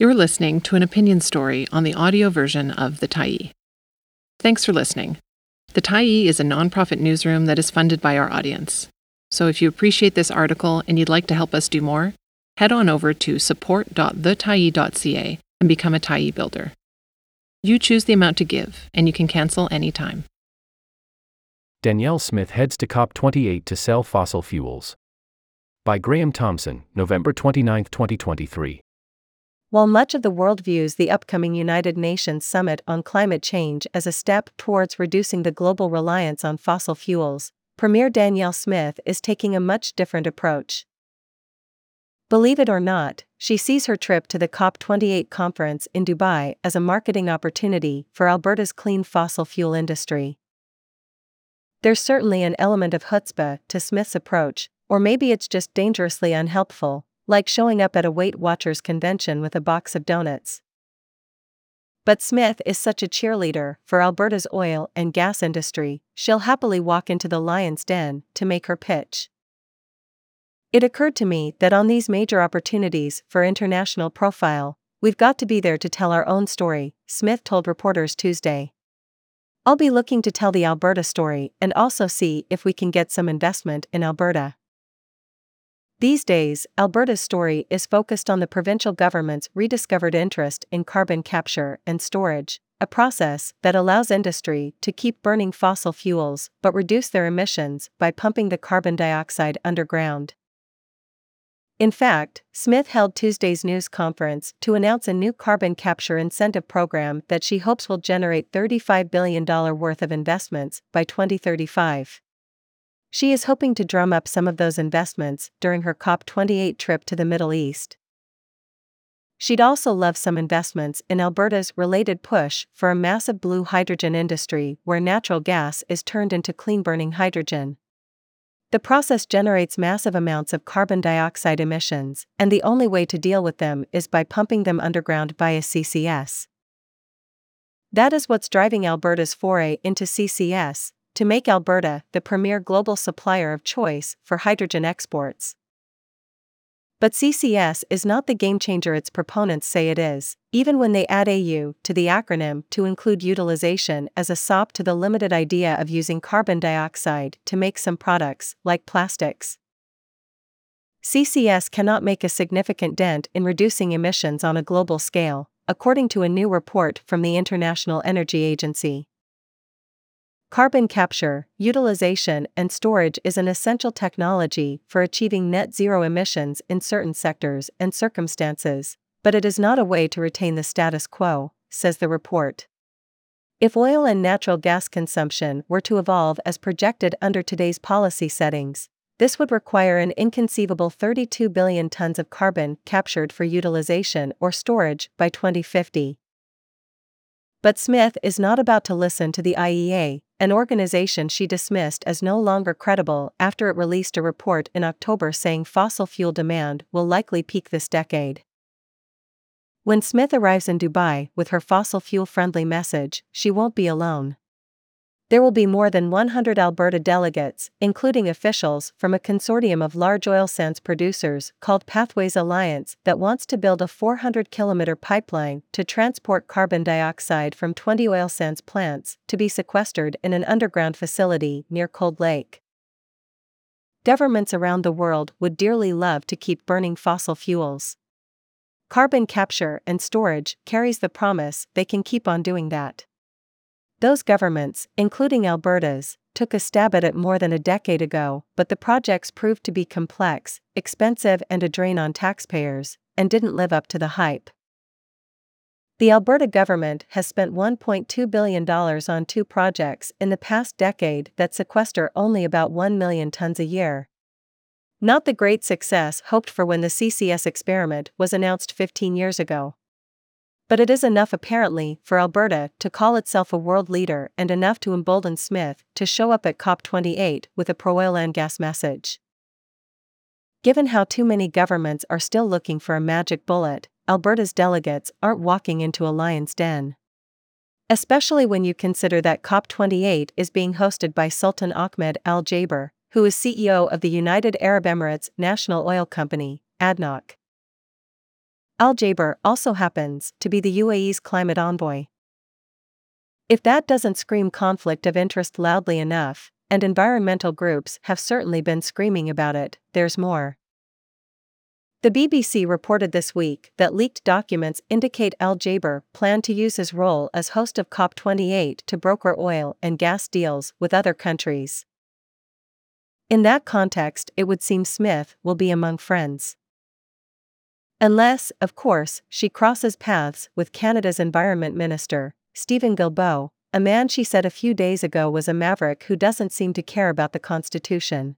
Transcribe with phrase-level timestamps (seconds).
[0.00, 3.50] You're listening to an opinion story on the audio version of The Tyee.
[4.38, 5.18] Thanks for listening.
[5.74, 8.88] The Tyee is a nonprofit newsroom that is funded by our audience.
[9.30, 12.14] So if you appreciate this article and you'd like to help us do more,
[12.56, 16.72] head on over to support.thetyee.ca and become a Tyee builder.
[17.62, 20.24] You choose the amount to give, and you can cancel anytime.
[21.82, 24.96] Danielle Smith heads to COP28 to sell fossil fuels.
[25.84, 28.80] By Graham Thomson, November 29, 2023.
[29.70, 34.04] While much of the world views the upcoming United Nations Summit on Climate Change as
[34.04, 39.54] a step towards reducing the global reliance on fossil fuels, Premier Danielle Smith is taking
[39.54, 40.86] a much different approach.
[42.28, 46.74] Believe it or not, she sees her trip to the COP28 conference in Dubai as
[46.74, 50.40] a marketing opportunity for Alberta's clean fossil fuel industry.
[51.82, 57.06] There's certainly an element of chutzpah to Smith's approach, or maybe it's just dangerously unhelpful,
[57.30, 60.62] like showing up at a Weight Watchers convention with a box of donuts.
[62.04, 67.08] But Smith is such a cheerleader for Alberta's oil and gas industry, she'll happily walk
[67.08, 69.30] into the lion's den to make her pitch.
[70.72, 75.46] It occurred to me that on these major opportunities for international profile, we've got to
[75.46, 78.72] be there to tell our own story, Smith told reporters Tuesday.
[79.64, 83.12] I'll be looking to tell the Alberta story and also see if we can get
[83.12, 84.56] some investment in Alberta.
[86.00, 91.78] These days, Alberta's story is focused on the provincial government's rediscovered interest in carbon capture
[91.86, 97.26] and storage, a process that allows industry to keep burning fossil fuels but reduce their
[97.26, 100.32] emissions by pumping the carbon dioxide underground.
[101.78, 107.24] In fact, Smith held Tuesday's news conference to announce a new carbon capture incentive program
[107.28, 112.22] that she hopes will generate $35 billion worth of investments by 2035.
[113.10, 117.16] She is hoping to drum up some of those investments during her COP28 trip to
[117.16, 117.96] the Middle East.
[119.36, 124.76] She'd also love some investments in Alberta's related push for a massive blue hydrogen industry
[124.84, 127.78] where natural gas is turned into clean burning hydrogen.
[128.70, 133.42] The process generates massive amounts of carbon dioxide emissions, and the only way to deal
[133.42, 136.46] with them is by pumping them underground via CCS.
[137.92, 143.52] That is what's driving Alberta's foray into CCS, to make Alberta the premier global supplier
[143.52, 145.54] of choice for hydrogen exports.
[146.98, 151.06] But CCS is not the game changer its proponents say it is, even when they
[151.08, 155.78] add AU to the acronym to include utilization as a sop to the limited idea
[155.78, 159.58] of using carbon dioxide to make some products, like plastics.
[161.04, 166.22] CCS cannot make a significant dent in reducing emissions on a global scale, according to
[166.22, 169.09] a new report from the International Energy Agency.
[170.50, 176.80] Carbon capture, utilization, and storage is an essential technology for achieving net zero emissions in
[176.80, 181.52] certain sectors and circumstances, but it is not a way to retain the status quo,
[181.70, 182.66] says the report.
[183.60, 188.88] If oil and natural gas consumption were to evolve as projected under today's policy settings,
[189.20, 195.10] this would require an inconceivable 32 billion tons of carbon captured for utilization or storage
[195.16, 196.18] by 2050.
[197.62, 202.22] But Smith is not about to listen to the IEA, an organization she dismissed as
[202.22, 207.06] no longer credible after it released a report in October saying fossil fuel demand will
[207.06, 208.44] likely peak this decade.
[209.84, 214.36] When Smith arrives in Dubai with her fossil fuel friendly message, she won't be alone
[215.30, 220.26] there will be more than 100 Alberta delegates, including officials from a consortium of large
[220.26, 225.84] oil sands producers called Pathways Alliance that wants to build a 400 kilometer pipeline to
[225.84, 231.64] transport carbon dioxide from 20 oil sands plants to be sequestered in an underground facility
[231.70, 232.60] near Cold Lake.
[234.02, 237.96] Governments around the world would dearly love to keep burning fossil fuels.
[238.88, 243.06] Carbon capture and storage carries the promise they can keep on doing that.
[244.00, 248.70] Those governments, including Alberta's, took a stab at it more than a decade ago, but
[248.70, 253.74] the projects proved to be complex, expensive, and a drain on taxpayers, and didn't live
[253.74, 254.48] up to the hype.
[255.98, 261.54] The Alberta government has spent $1.2 billion on two projects in the past decade that
[261.54, 264.08] sequester only about 1 million tons a year.
[265.02, 269.74] Not the great success hoped for when the CCS experiment was announced 15 years ago.
[270.70, 274.78] But it is enough apparently for Alberta to call itself a world leader and enough
[274.80, 279.20] to embolden Smith to show up at COP28 with a pro oil and gas message.
[280.62, 285.40] Given how too many governments are still looking for a magic bullet, Alberta's delegates aren't
[285.40, 286.94] walking into a lion's den.
[287.88, 293.24] Especially when you consider that COP28 is being hosted by Sultan Ahmed Al Jaber, who
[293.24, 297.39] is CEO of the United Arab Emirates National Oil Company, ADNOC.
[298.80, 302.06] Al Jaber also happens to be the UAE's climate envoy.
[303.46, 308.80] If that doesn't scream conflict of interest loudly enough, and environmental groups have certainly been
[308.80, 310.56] screaming about it, there's more.
[312.02, 316.94] The BBC reported this week that leaked documents indicate Al Jaber planned to use his
[316.94, 321.84] role as host of COP28 to broker oil and gas deals with other countries.
[323.28, 326.56] In that context, it would seem Smith will be among friends.
[328.00, 334.24] Unless, of course, she crosses paths with Canada's Environment Minister, Stephen Guilbeault, a man she
[334.24, 337.38] said a few days ago was a maverick who doesn't seem to care about the
[337.38, 338.36] Constitution.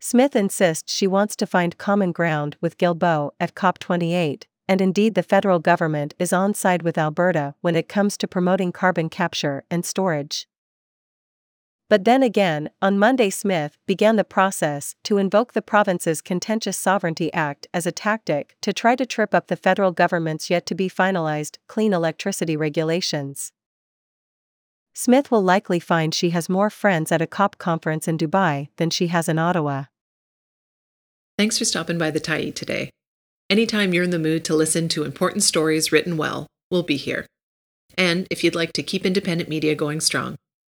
[0.00, 5.22] Smith insists she wants to find common ground with Guilbeault at COP28, and indeed the
[5.22, 9.84] federal government is on side with Alberta when it comes to promoting carbon capture and
[9.84, 10.48] storage.
[11.94, 17.32] But then again, on Monday, Smith began the process to invoke the province's Contentious Sovereignty
[17.32, 20.90] Act as a tactic to try to trip up the federal government's yet to be
[20.90, 23.52] finalized clean electricity regulations.
[24.92, 28.90] Smith will likely find she has more friends at a COP conference in Dubai than
[28.90, 29.84] she has in Ottawa.
[31.38, 32.90] Thanks for stopping by the Tyee today.
[33.48, 37.28] Anytime you're in the mood to listen to important stories written well, we'll be here.
[37.96, 40.34] And if you'd like to keep independent media going strong,